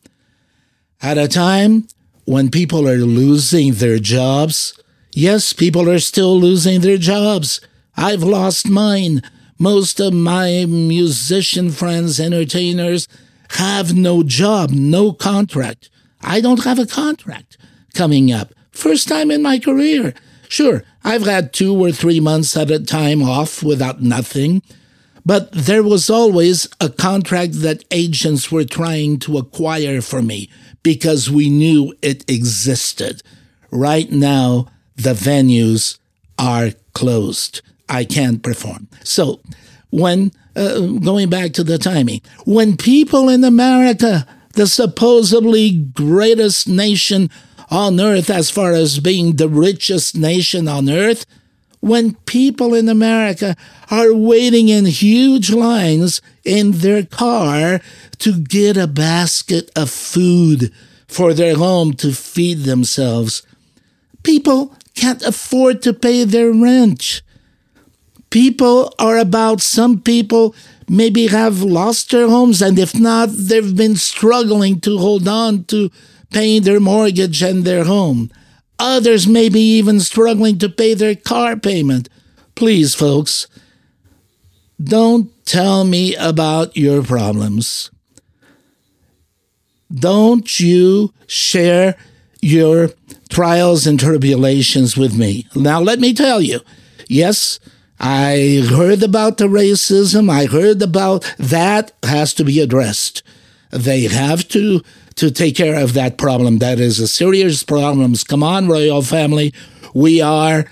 At 1.02 1.18
a 1.18 1.28
time 1.28 1.88
when 2.26 2.50
people 2.50 2.88
are 2.88 2.98
losing 2.98 3.74
their 3.74 4.00
jobs, 4.00 4.80
yes, 5.14 5.54
people 5.54 5.90
are 5.90 6.00
still 6.00 6.40
losing 6.40 6.82
their 6.82 6.98
jobs. 6.98 7.62
I've 7.96 8.24
lost 8.24 8.70
mine. 8.70 9.22
Most 9.60 10.00
of 10.00 10.14
my 10.14 10.66
musician 10.68 11.72
friends, 11.72 12.20
entertainers, 12.20 13.08
have 13.52 13.96
no 13.96 14.24
job, 14.24 14.72
no 14.72 15.14
contract. 15.14 15.90
I 16.22 16.42
don't 16.42 16.64
have 16.64 16.80
a 16.80 16.86
contract 16.86 17.58
coming 17.94 18.32
up. 18.32 18.54
First 18.72 19.08
time 19.08 19.32
in 19.32 19.42
my 19.42 19.58
career. 19.58 20.14
Sure, 20.48 20.84
I've 21.04 21.26
had 21.26 21.54
two 21.54 21.76
or 21.76 21.92
three 21.92 22.20
months 22.20 22.56
at 22.56 22.72
a 22.72 22.80
time 22.80 23.22
off 23.24 23.64
without 23.64 24.02
nothing, 24.02 24.62
but 25.26 25.52
there 25.52 25.84
was 25.84 26.10
always 26.10 26.68
a 26.80 26.90
contract 26.90 27.62
that 27.62 27.84
agents 27.92 28.52
were 28.52 28.64
trying 28.64 29.20
to 29.20 29.38
acquire 29.38 30.02
for 30.02 30.22
me 30.22 30.50
because 30.84 31.30
we 31.30 31.50
knew 31.50 31.94
it 32.02 32.30
existed. 32.30 33.22
Right 33.72 34.12
now, 34.12 34.68
the 34.96 35.14
venues 35.14 35.98
are 36.40 36.72
closed. 36.94 37.62
I 37.90 38.06
can't 38.06 38.44
perform. 38.44 38.88
So, 39.04 39.40
when 39.90 40.32
uh, 40.56 40.80
going 40.80 41.30
back 41.30 41.54
to 41.54 41.64
the 41.64 41.78
timing, 41.78 42.22
when 42.46 42.78
people 42.78 43.30
in 43.30 43.44
America, 43.44 44.28
the 44.54 44.68
supposedly 44.68 45.72
greatest 45.72 46.68
nation 46.68 47.30
on 47.70 48.00
earth 48.00 48.30
as 48.30 48.50
far 48.50 48.72
as 48.72 49.00
being 49.00 49.36
the 49.36 49.50
richest 49.50 50.16
nation 50.18 50.68
on 50.68 50.90
earth, 50.90 51.26
when 51.80 52.16
people 52.26 52.74
in 52.74 52.90
America 52.90 53.56
are 53.90 54.14
waiting 54.14 54.68
in 54.70 54.86
huge 54.86 55.52
lines 55.52 56.22
in 56.44 56.72
their 56.72 57.06
car 57.06 57.80
to 58.18 58.40
get 58.40 58.78
a 58.78 58.88
basket 58.88 59.70
of 59.76 59.90
food 59.90 60.72
for 61.08 61.34
their 61.34 61.56
home 61.56 61.94
to 61.94 62.12
feed 62.12 62.60
themselves. 62.60 63.44
People 64.24 64.76
can't 64.96 65.22
afford 65.22 65.82
to 65.84 65.94
pay 65.94 66.24
their 66.24 66.52
rent. 66.52 67.22
People 68.30 68.94
are 69.00 69.18
about, 69.18 69.62
some 69.62 70.02
people 70.02 70.54
maybe 70.90 71.28
have 71.28 71.62
lost 71.62 72.12
their 72.12 72.28
homes, 72.28 72.62
and 72.62 72.78
if 72.78 72.96
not, 72.96 73.30
they've 73.32 73.76
been 73.76 73.96
struggling 73.96 74.80
to 74.82 74.98
hold 74.98 75.28
on 75.28 75.64
to 75.66 75.90
paying 76.32 76.64
their 76.64 76.80
mortgage 76.80 77.42
and 77.42 77.64
their 77.64 77.86
home. 77.86 78.30
Others 78.80 79.28
may 79.28 79.50
be 79.50 79.78
even 79.78 80.00
struggling 80.00 80.60
to 80.60 80.70
pay 80.70 80.94
their 80.94 81.16
car 81.16 81.56
payment. 81.56 82.10
Please, 82.56 82.94
folks, 82.94 83.48
don't 84.82 85.32
tell 85.46 85.84
me 85.84 86.16
about 86.16 86.76
your 86.78 87.02
problems. 87.02 87.90
Don't 89.94 90.60
you 90.60 91.14
share 91.28 91.96
your 92.42 92.92
trials 93.30 93.88
and 93.88 94.00
tribulations 94.00 94.98
with 94.98 95.18
me. 95.18 95.48
Now, 95.56 95.82
let 95.82 96.00
me 96.00 96.14
tell 96.14 96.42
you 96.42 96.60
yes, 97.08 97.60
I 98.00 98.68
heard 98.70 99.02
about 99.02 99.38
the 99.38 99.46
racism. 99.48 100.30
I 100.30 100.46
heard 100.46 100.82
about 100.82 101.24
that 101.38 101.92
has 102.04 102.34
to 102.36 102.44
be 102.44 102.60
addressed. 102.60 103.24
They 103.72 104.04
have 104.04 104.48
to 104.50 104.82
to 105.16 105.32
take 105.32 105.56
care 105.56 105.82
of 105.84 105.94
that 105.94 106.18
problem. 106.18 106.60
That 106.60 106.80
is 106.80 107.00
a 107.00 107.08
serious 107.08 107.64
problem. 107.64 108.14
Come 108.28 108.44
on, 108.44 108.68
royal 108.68 109.02
family. 109.02 109.52
We 109.94 110.22
are 110.22 110.66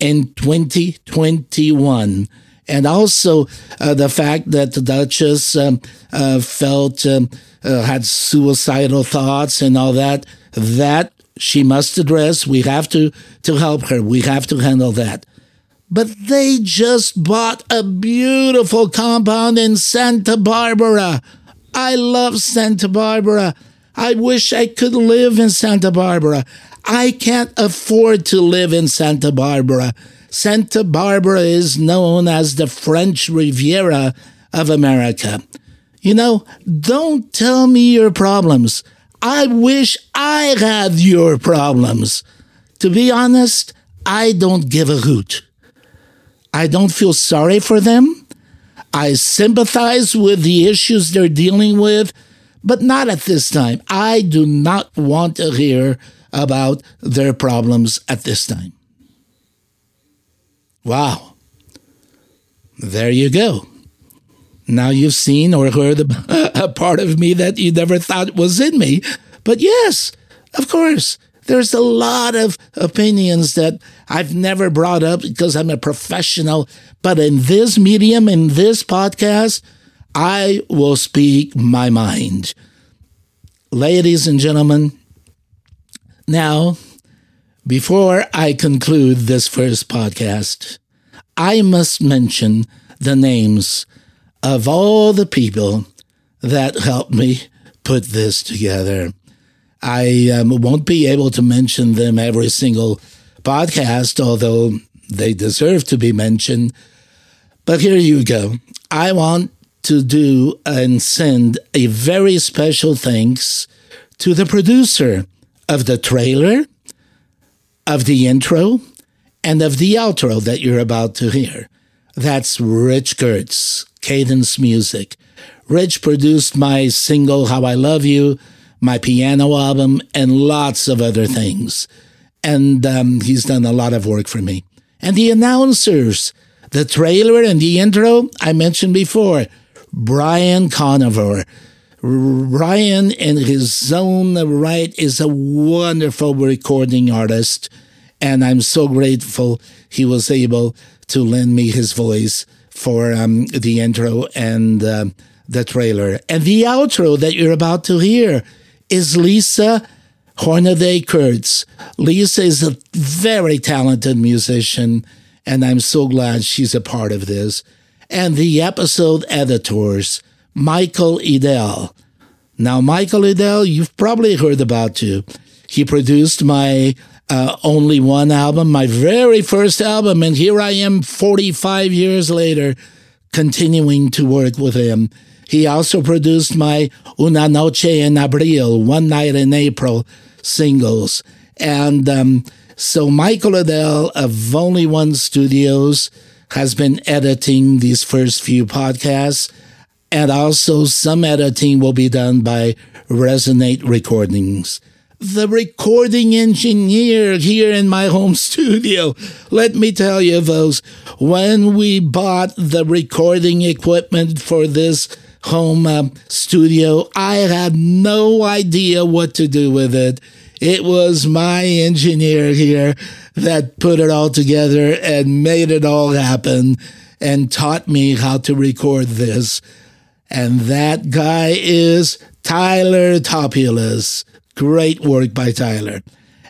in 0.00 0.34
2021. 0.34 2.28
And 2.68 2.86
also 2.86 3.46
uh, 3.80 3.94
the 3.94 4.08
fact 4.08 4.50
that 4.50 4.72
the 4.72 4.82
Duchess 4.82 5.54
um, 5.54 5.80
uh, 6.12 6.40
felt, 6.40 7.06
um, 7.06 7.30
uh, 7.62 7.82
had 7.82 8.04
suicidal 8.04 9.04
thoughts 9.04 9.62
and 9.62 9.78
all 9.78 9.92
that, 9.92 10.26
that 10.52 11.12
she 11.36 11.62
must 11.62 11.96
address. 11.96 12.44
We 12.44 12.62
have 12.62 12.88
to, 12.90 13.12
to 13.42 13.56
help 13.56 13.82
her. 13.82 14.02
We 14.02 14.22
have 14.22 14.48
to 14.48 14.58
handle 14.58 14.90
that. 14.92 15.26
But 15.92 16.08
they 16.26 16.58
just 16.62 17.22
bought 17.22 17.70
a 17.70 17.82
beautiful 17.82 18.88
compound 18.88 19.58
in 19.58 19.76
Santa 19.76 20.38
Barbara. 20.38 21.20
I 21.74 21.96
love 21.96 22.40
Santa 22.40 22.88
Barbara. 22.88 23.54
I 23.94 24.14
wish 24.14 24.54
I 24.54 24.68
could 24.68 24.94
live 24.94 25.38
in 25.38 25.50
Santa 25.50 25.90
Barbara. 25.90 26.46
I 26.86 27.10
can't 27.10 27.52
afford 27.58 28.24
to 28.26 28.40
live 28.40 28.72
in 28.72 28.88
Santa 28.88 29.30
Barbara. 29.30 29.92
Santa 30.30 30.82
Barbara 30.82 31.40
is 31.40 31.78
known 31.78 32.26
as 32.26 32.54
the 32.54 32.66
French 32.66 33.28
Riviera 33.28 34.14
of 34.54 34.70
America. 34.70 35.42
You 36.00 36.14
know, 36.14 36.46
don't 36.80 37.30
tell 37.34 37.66
me 37.66 37.92
your 37.92 38.10
problems. 38.10 38.82
I 39.20 39.46
wish 39.46 39.98
I 40.14 40.56
had 40.58 40.94
your 40.94 41.36
problems. 41.36 42.24
To 42.78 42.88
be 42.88 43.10
honest, 43.10 43.74
I 44.06 44.32
don't 44.32 44.70
give 44.70 44.88
a 44.88 44.96
hoot. 44.96 45.42
I 46.52 46.66
don't 46.66 46.92
feel 46.92 47.12
sorry 47.12 47.60
for 47.60 47.80
them. 47.80 48.26
I 48.92 49.14
sympathize 49.14 50.14
with 50.14 50.42
the 50.42 50.68
issues 50.68 51.12
they're 51.12 51.28
dealing 51.28 51.80
with 51.80 52.12
but 52.64 52.82
not 52.82 53.08
at 53.08 53.20
this 53.20 53.50
time. 53.50 53.82
I 53.88 54.22
do 54.22 54.46
not 54.46 54.96
want 54.96 55.36
to 55.36 55.50
hear 55.50 55.98
about 56.32 56.82
their 57.00 57.32
problems 57.32 58.00
at 58.08 58.24
this 58.24 58.46
time. 58.46 58.72
Wow. 60.84 61.34
There 62.78 63.10
you 63.10 63.30
go. 63.30 63.66
Now 64.66 64.90
you've 64.90 65.14
seen 65.14 65.54
or 65.54 65.70
heard 65.70 66.00
a 66.28 66.68
part 66.68 67.00
of 67.00 67.18
me 67.18 67.34
that 67.34 67.58
you 67.58 67.72
never 67.72 67.98
thought 67.98 68.36
was 68.36 68.60
in 68.60 68.78
me. 68.78 69.02
But 69.44 69.60
yes, 69.60 70.12
of 70.54 70.68
course, 70.68 71.18
there's 71.46 71.74
a 71.74 71.80
lot 71.80 72.34
of 72.34 72.56
opinions 72.74 73.54
that 73.54 73.80
I've 74.08 74.34
never 74.34 74.70
brought 74.70 75.02
up 75.02 75.22
because 75.22 75.56
I'm 75.56 75.70
a 75.70 75.76
professional. 75.76 76.68
But 77.02 77.18
in 77.18 77.42
this 77.42 77.78
medium, 77.78 78.28
in 78.28 78.48
this 78.48 78.82
podcast, 78.84 79.62
I 80.14 80.62
will 80.68 80.96
speak 80.96 81.56
my 81.56 81.90
mind. 81.90 82.54
Ladies 83.70 84.26
and 84.26 84.38
gentlemen, 84.38 84.92
now, 86.28 86.76
before 87.66 88.24
I 88.34 88.52
conclude 88.52 89.18
this 89.18 89.48
first 89.48 89.88
podcast, 89.88 90.78
I 91.36 91.62
must 91.62 92.02
mention 92.02 92.64
the 93.00 93.16
names 93.16 93.86
of 94.42 94.68
all 94.68 95.12
the 95.12 95.26
people 95.26 95.86
that 96.40 96.78
helped 96.78 97.12
me 97.12 97.48
put 97.84 98.04
this 98.04 98.42
together. 98.42 99.12
I 99.82 100.30
um, 100.30 100.60
won't 100.60 100.86
be 100.86 101.06
able 101.06 101.30
to 101.30 101.42
mention 101.42 101.94
them 101.94 102.18
every 102.18 102.48
single 102.48 103.00
podcast, 103.42 104.20
although 104.20 104.78
they 105.10 105.34
deserve 105.34 105.84
to 105.84 105.98
be 105.98 106.12
mentioned. 106.12 106.72
But 107.64 107.80
here 107.80 107.96
you 107.96 108.24
go. 108.24 108.54
I 108.90 109.12
want 109.12 109.50
to 109.82 110.02
do 110.02 110.60
and 110.64 111.02
send 111.02 111.58
a 111.74 111.86
very 111.86 112.38
special 112.38 112.94
thanks 112.94 113.66
to 114.18 114.34
the 114.34 114.46
producer 114.46 115.26
of 115.68 115.86
the 115.86 115.98
trailer, 115.98 116.66
of 117.86 118.04
the 118.04 118.26
intro, 118.28 118.80
and 119.42 119.60
of 119.60 119.78
the 119.78 119.94
outro 119.94 120.40
that 120.42 120.60
you're 120.60 120.78
about 120.78 121.14
to 121.16 121.30
hear. 121.30 121.68
That's 122.14 122.60
Rich 122.60 123.18
Kurtz, 123.18 123.84
Cadence 124.00 124.58
Music. 124.58 125.16
Rich 125.66 126.02
produced 126.02 126.56
my 126.56 126.88
single 126.88 127.46
How 127.46 127.64
I 127.64 127.74
Love 127.74 128.04
You, 128.04 128.38
my 128.82 128.98
piano 128.98 129.56
album, 129.56 130.02
and 130.12 130.32
lots 130.32 130.88
of 130.88 131.00
other 131.00 131.26
things. 131.26 131.86
And 132.42 132.84
um, 132.84 133.20
he's 133.20 133.44
done 133.44 133.64
a 133.64 133.72
lot 133.72 133.92
of 133.92 134.04
work 134.04 134.26
for 134.26 134.42
me. 134.42 134.64
And 135.00 135.16
the 135.16 135.30
announcers, 135.30 136.34
the 136.72 136.84
trailer 136.84 137.42
and 137.42 137.60
the 137.60 137.78
intro 137.78 138.28
I 138.40 138.52
mentioned 138.52 138.92
before, 138.92 139.46
Brian 139.92 140.68
Conover. 140.68 141.44
Brian, 142.00 143.12
in 143.12 143.36
his 143.36 143.92
own 143.92 144.34
right, 144.60 144.92
is 144.98 145.20
a 145.20 145.28
wonderful 145.28 146.34
recording 146.34 147.12
artist, 147.12 147.68
and 148.20 148.44
I'm 148.44 148.60
so 148.60 148.88
grateful 148.88 149.60
he 149.88 150.04
was 150.04 150.28
able 150.28 150.74
to 151.08 151.22
lend 151.22 151.54
me 151.54 151.70
his 151.70 151.92
voice 151.92 152.44
for 152.70 153.12
um, 153.12 153.46
the 153.46 153.78
intro 153.78 154.26
and 154.34 154.82
uh, 154.82 155.04
the 155.48 155.64
trailer. 155.64 156.18
And 156.28 156.42
the 156.42 156.62
outro 156.62 157.16
that 157.20 157.34
you're 157.34 157.52
about 157.52 157.84
to 157.84 157.98
hear 157.98 158.42
is 158.92 159.16
Lisa 159.16 159.88
Hornaday 160.36 161.00
Kurtz. 161.00 161.64
Lisa 161.96 162.42
is 162.42 162.62
a 162.62 162.76
very 162.92 163.56
talented 163.56 164.18
musician, 164.18 165.06
and 165.46 165.64
I'm 165.64 165.80
so 165.80 166.06
glad 166.06 166.44
she's 166.44 166.74
a 166.74 166.80
part 166.82 167.10
of 167.10 167.24
this. 167.24 167.64
And 168.10 168.36
the 168.36 168.60
episode 168.60 169.24
editors, 169.30 170.22
Michael 170.52 171.18
Idell. 171.20 171.94
Now, 172.58 172.82
Michael 172.82 173.22
Idell, 173.22 173.66
you've 173.66 173.96
probably 173.96 174.36
heard 174.36 174.60
about 174.60 174.94
too. 174.96 175.24
He 175.70 175.86
produced 175.86 176.44
my 176.44 176.94
uh, 177.30 177.56
only 177.64 177.98
one 177.98 178.30
album, 178.30 178.70
my 178.70 178.86
very 178.86 179.40
first 179.40 179.80
album, 179.80 180.22
and 180.22 180.36
here 180.36 180.60
I 180.60 180.72
am 180.72 181.00
45 181.00 181.94
years 181.94 182.30
later, 182.30 182.74
continuing 183.32 184.10
to 184.10 184.26
work 184.26 184.58
with 184.58 184.74
him. 184.74 185.08
He 185.52 185.66
also 185.66 186.00
produced 186.00 186.56
my 186.56 186.88
Una 187.20 187.46
Noche 187.46 188.00
en 188.00 188.14
Abril, 188.14 188.82
One 188.82 189.06
Night 189.06 189.34
in 189.34 189.52
April 189.52 190.06
singles. 190.40 191.22
And 191.58 192.08
um, 192.08 192.44
so 192.74 193.10
Michael 193.10 193.56
Edel 193.56 194.10
of 194.14 194.56
Only 194.56 194.86
One 194.86 195.14
Studios 195.14 196.10
has 196.52 196.74
been 196.74 197.06
editing 197.06 197.80
these 197.80 198.02
first 198.02 198.40
few 198.40 198.64
podcasts. 198.64 199.52
And 200.10 200.30
also 200.30 200.86
some 200.86 201.22
editing 201.22 201.80
will 201.80 201.92
be 201.92 202.08
done 202.08 202.40
by 202.40 202.74
Resonate 203.10 203.86
Recordings 203.86 204.80
the 205.20 205.46
recording 205.46 206.34
engineer 206.34 207.38
here 207.38 207.70
in 207.70 207.88
my 207.88 208.06
home 208.06 208.34
studio. 208.34 209.14
Let 209.52 209.76
me 209.76 209.92
tell 209.92 210.20
you, 210.20 210.40
those 210.40 210.80
when 211.20 211.76
we 211.76 212.00
bought 212.00 212.52
the 212.56 212.84
recording 212.84 213.62
equipment 213.62 214.42
for 214.42 214.66
this 214.66 215.06
home 215.44 215.86
uh, 215.86 216.04
studio, 216.28 217.08
I 217.14 217.36
had 217.36 217.74
no 217.74 218.42
idea 218.42 219.04
what 219.04 219.34
to 219.34 219.48
do 219.48 219.70
with 219.70 219.94
it. 219.94 220.20
It 220.60 220.84
was 220.84 221.26
my 221.26 221.64
engineer 221.64 222.52
here 222.52 222.94
that 223.34 223.80
put 223.80 223.98
it 223.98 224.10
all 224.10 224.30
together 224.30 224.96
and 225.02 225.42
made 225.42 225.70
it 225.70 225.84
all 225.84 226.10
happen 226.10 226.76
and 227.20 227.50
taught 227.50 227.88
me 227.88 228.14
how 228.14 228.38
to 228.38 228.54
record 228.54 229.06
this. 229.06 229.60
And 230.30 230.60
that 230.60 231.10
guy 231.10 231.54
is 231.56 232.18
Tyler 232.42 233.18
Topulus. 233.18 234.24
Great 234.54 235.00
work 235.00 235.34
by 235.34 235.52
Tyler. 235.52 236.02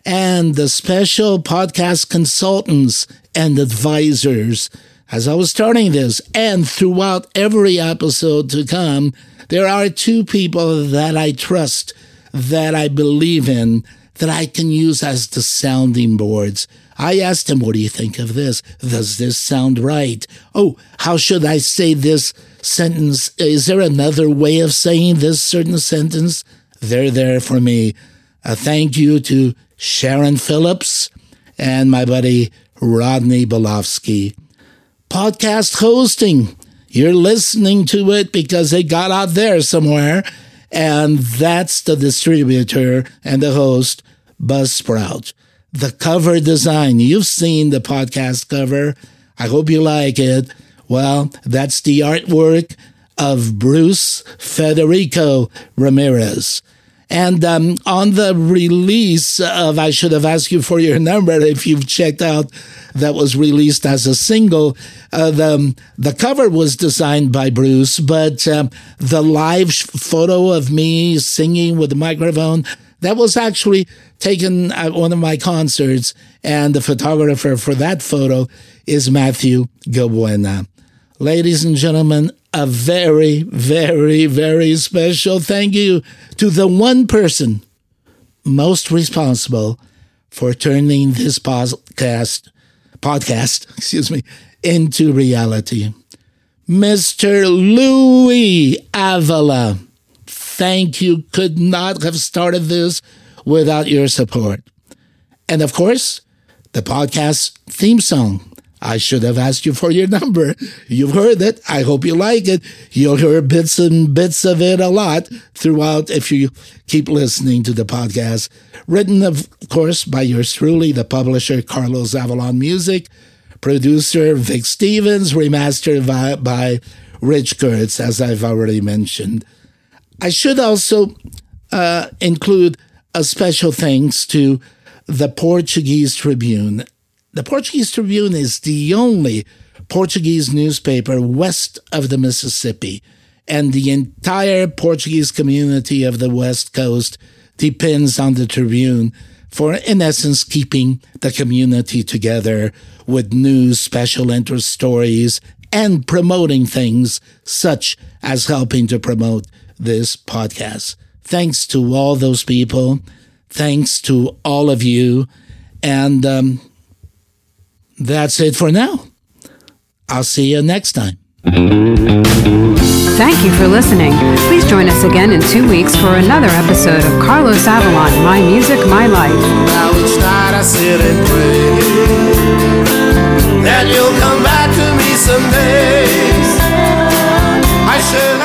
And 0.05 0.57
the 0.57 0.69
special 0.69 1.43
podcast 1.43 2.11
consultants 2.11 3.07
and 3.35 3.59
advisors. 3.59 4.69
As 5.13 5.29
I 5.29 5.35
was 5.35 5.51
starting 5.51 5.93
this, 5.93 6.23
and 6.35 6.67
throughout 6.67 7.27
every 7.35 7.79
episode 7.79 8.49
to 8.49 8.65
come, 8.65 9.13
there 9.51 9.69
are 9.69 9.91
two 9.91 10.25
people 10.25 10.85
that 10.85 11.19
I 11.19 11.33
trust, 11.33 11.93
that 12.33 12.75
I 12.75 12.89
believe 12.89 13.47
in, 13.47 13.85
that 14.15 14.31
I 14.31 14.47
can 14.47 14.71
use 14.71 15.03
as 15.03 15.27
the 15.27 15.43
sounding 15.43 16.17
boards. 16.17 16.67
I 16.97 17.19
asked 17.19 17.51
him, 17.51 17.59
What 17.59 17.75
do 17.75 17.79
you 17.79 17.91
think 17.91 18.19
of 18.19 18.33
this? 18.33 18.63
Does 18.79 19.19
this 19.19 19.37
sound 19.37 19.79
right? 19.79 20.27
Oh, 20.55 20.79
how 21.01 21.19
should 21.19 21.45
I 21.45 21.59
say 21.59 21.93
this 21.93 22.33
sentence? 22.63 23.33
Is 23.37 23.67
there 23.67 23.81
another 23.81 24.31
way 24.31 24.61
of 24.61 24.73
saying 24.73 25.17
this 25.17 25.43
certain 25.43 25.77
sentence? 25.77 26.43
They're 26.81 27.11
there 27.11 27.41
for 27.41 27.61
me. 27.61 27.95
A 28.47 28.57
thank 28.57 28.97
you 28.97 29.21
to 29.21 29.55
Sharon 29.77 30.39
Phillips 30.39 31.11
and 31.59 31.91
my 31.91 32.07
buddy 32.07 32.51
Rodney 32.81 33.45
Bolofsky. 33.45 34.35
Podcast 35.13 35.79
hosting. 35.79 36.57
You're 36.89 37.13
listening 37.13 37.85
to 37.89 38.13
it 38.13 38.33
because 38.33 38.73
it 38.73 38.85
got 38.85 39.11
out 39.11 39.35
there 39.35 39.61
somewhere. 39.61 40.25
And 40.71 41.19
that's 41.19 41.83
the 41.83 41.97
distributor 41.97 43.05
and 43.23 43.43
the 43.43 43.53
host, 43.53 44.03
Buzzsprout. 44.43 45.35
The 45.71 45.93
cover 45.93 46.41
design. 46.41 46.99
You've 46.99 47.27
seen 47.27 47.69
the 47.69 47.81
podcast 47.81 48.49
cover. 48.49 48.95
I 49.39 49.49
hope 49.49 49.69
you 49.69 49.83
like 49.83 50.19
it. 50.19 50.51
Well, 50.89 51.31
that's 51.45 51.83
the 51.83 52.01
artwork 52.01 52.75
of 53.19 53.59
Bruce 53.59 54.23
Federico 54.39 55.51
Ramirez. 55.77 56.63
And 57.13 57.45
um, 57.45 57.77
on 57.85 58.13
the 58.13 58.35
release 58.35 59.39
of 59.39 59.79
I 59.79 59.91
Should 59.91 60.13
Have 60.13 60.25
Asked 60.25 60.51
You 60.51 60.63
for 60.63 60.81
Your 60.81 60.99
Number, 60.99 61.33
if 61.33 61.67
you've 61.67 61.87
checked 61.87 62.23
out, 62.23 62.51
that 62.95 63.15
was 63.15 63.37
released 63.37 63.85
as 63.85 64.07
a 64.07 64.15
single. 64.15 64.79
Uh, 65.13 65.31
the, 65.31 65.77
the 65.99 66.15
cover 66.15 66.49
was 66.49 66.75
designed 66.75 67.31
by 67.31 67.51
Bruce, 67.51 68.01
but 68.01 68.49
um, 68.49 68.71
the 68.97 69.23
live 69.23 69.75
photo 69.75 70.53
of 70.53 70.73
me 70.73 71.19
singing 71.19 71.77
with 71.77 71.91
the 71.91 71.97
microphone, 71.97 72.65
that 73.01 73.19
was 73.19 73.37
actually 73.37 73.87
taken 74.19 74.73
at 74.73 74.95
one 74.95 75.13
of 75.13 75.19
my 75.19 75.37
concerts. 75.37 76.15
And 76.43 76.73
the 76.73 76.81
photographer 76.81 77.59
for 77.59 77.75
that 77.75 78.01
photo 78.01 78.49
is 78.87 79.11
Matthew 79.11 79.67
Gabuena. 79.87 80.67
Ladies 81.19 81.63
and 81.63 81.77
gentlemen, 81.77 82.33
a 82.55 82.67
very, 82.67 83.43
very, 83.45 84.27
very 84.27 84.77
special 84.77 85.41
thank 85.41 85.75
you 85.75 86.03
to 86.37 86.51
the 86.51 86.69
one 86.69 87.07
person 87.07 87.63
most 88.45 88.91
responsible 88.91 89.79
for 90.31 90.53
turning 90.53 91.13
this 91.13 91.39
podcast, 91.39 92.49
podcast, 93.01 93.71
excuse 93.77 94.11
me, 94.11 94.23
into 94.63 95.13
reality. 95.13 95.93
Mr. 96.69 97.45
Louis 97.45 98.79
Avila. 98.95 99.79
Thank 100.27 101.01
you. 101.01 101.25
Could 101.33 101.59
not 101.59 102.03
have 102.03 102.17
started 102.17 102.65
this 102.65 103.03
without 103.45 103.89
your 103.89 104.09
support. 104.09 104.63
And 105.49 105.61
of 105.63 105.73
course, 105.73 106.21
the 106.73 106.83
podcast 106.83 107.59
theme 107.69 108.01
song 108.01 108.52
I 108.83 108.97
should 108.97 109.23
have 109.23 109.39
asked 109.39 109.65
you 109.65 109.75
for 109.75 109.93
your 109.93 110.09
number. 110.09 110.57
You've 110.89 111.15
heard 111.15 111.41
it. 111.41 111.61
I 111.69 111.83
hope 111.83 112.05
you 112.05 112.17
like 112.17 112.49
it. 112.49 112.63
You'll 112.91 113.17
hear 113.17 113.41
bits 113.41 113.79
and 113.79 114.13
bits 114.13 114.45
of 114.45 114.61
it 114.61 114.81
a 114.81 114.89
lot 114.89 115.29
throughout 115.55 116.11
if 116.11 116.33
you 116.33 116.51
keep 116.89 117.09
listening 117.09 117.63
to 117.63 117.73
the 117.73 117.85
podcast. 117.85 118.49
Written, 118.89 119.23
of 119.23 119.49
course, 119.69 120.05
by 120.05 120.23
yours 120.23 120.53
truly, 120.53 120.91
the 120.91 121.05
publisher 121.05 121.63
Carlos 121.63 122.15
Avalon 122.15 122.59
Music, 122.59 123.07
producer 123.61 124.35
Vic 124.35 124.65
Stevens, 124.65 125.33
remastered 125.33 126.05
by, 126.05 126.35
by 126.35 126.81
Rich 127.21 127.61
Kurtz, 127.61 128.01
as 128.01 128.21
I've 128.21 128.43
already 128.43 128.81
mentioned. 128.81 129.45
I 130.21 130.31
should 130.31 130.59
also 130.59 131.15
uh, 131.71 132.09
include 132.21 132.77
a 133.15 133.23
special 133.23 133.71
thanks 133.71 134.27
to 134.27 134.61
the 135.07 135.29
Portuguese 135.29 136.17
Tribune 136.17 136.85
the 137.33 137.43
Portuguese 137.43 137.91
Tribune 137.91 138.35
is 138.35 138.61
the 138.61 138.95
only 138.95 139.47
Portuguese 139.89 140.53
newspaper 140.53 141.21
west 141.21 141.79
of 141.93 142.09
the 142.09 142.19
Mississippi, 142.19 143.03
and 143.49 143.73
the 143.73 143.91
entire 143.91 144.67
Portuguese 144.69 145.33
community 145.33 146.05
of 146.05 146.19
the 146.19 146.31
West 146.31 146.73
Coast 146.73 147.19
depends 147.57 148.19
on 148.19 148.35
the 148.35 148.47
Tribune 148.47 149.13
for, 149.49 149.75
in 149.75 150.01
essence, 150.01 150.45
keeping 150.45 151.01
the 151.21 151.31
community 151.31 152.03
together 152.03 152.73
with 153.07 153.33
news, 153.33 153.81
special 153.81 154.31
interest 154.31 154.69
stories, 154.69 155.41
and 155.73 156.07
promoting 156.07 156.67
things 156.67 157.21
such 157.45 157.97
as 158.23 158.47
helping 158.47 158.87
to 158.87 158.99
promote 158.99 159.47
this 159.79 160.17
podcast. 160.17 160.97
Thanks 161.23 161.67
to 161.69 161.95
all 161.95 162.17
those 162.17 162.45
people. 162.45 163.01
Thanks 163.49 164.01
to 164.03 164.37
all 164.45 164.71
of 164.71 164.83
you. 164.83 165.27
And 165.83 166.25
um, 166.25 166.61
that's 168.07 168.41
it 168.41 168.57
for 168.57 168.71
now. 168.73 169.07
I'll 170.09 170.25
see 170.25 170.53
you 170.53 170.63
next 170.63 170.93
time. 170.93 171.19
Thank 173.17 173.45
you 173.45 173.53
for 173.53 173.67
listening. 173.69 174.13
Please 174.49 174.65
join 174.69 174.89
us 174.89 175.05
again 175.05 175.33
in 175.33 175.41
two 175.41 175.69
weeks 175.69 175.95
for 175.97 176.15
another 176.17 176.49
episode 176.49 177.05
of 177.05 177.23
Carlos 177.23 177.67
Avalon 177.67 178.13
My 178.25 178.41
Music, 178.41 178.79
My 178.89 179.07
Life. 179.07 179.33
I 180.63 180.65
sit 180.65 181.01
and 181.01 181.27
pray 181.27 181.75
that 183.65 183.87
you'll 183.89 184.15
come 184.21 184.45
back 184.45 184.71
to 184.71 184.95
me 184.95 185.17
someday. 185.17 186.05
I 187.89 187.99
should. 187.99 188.42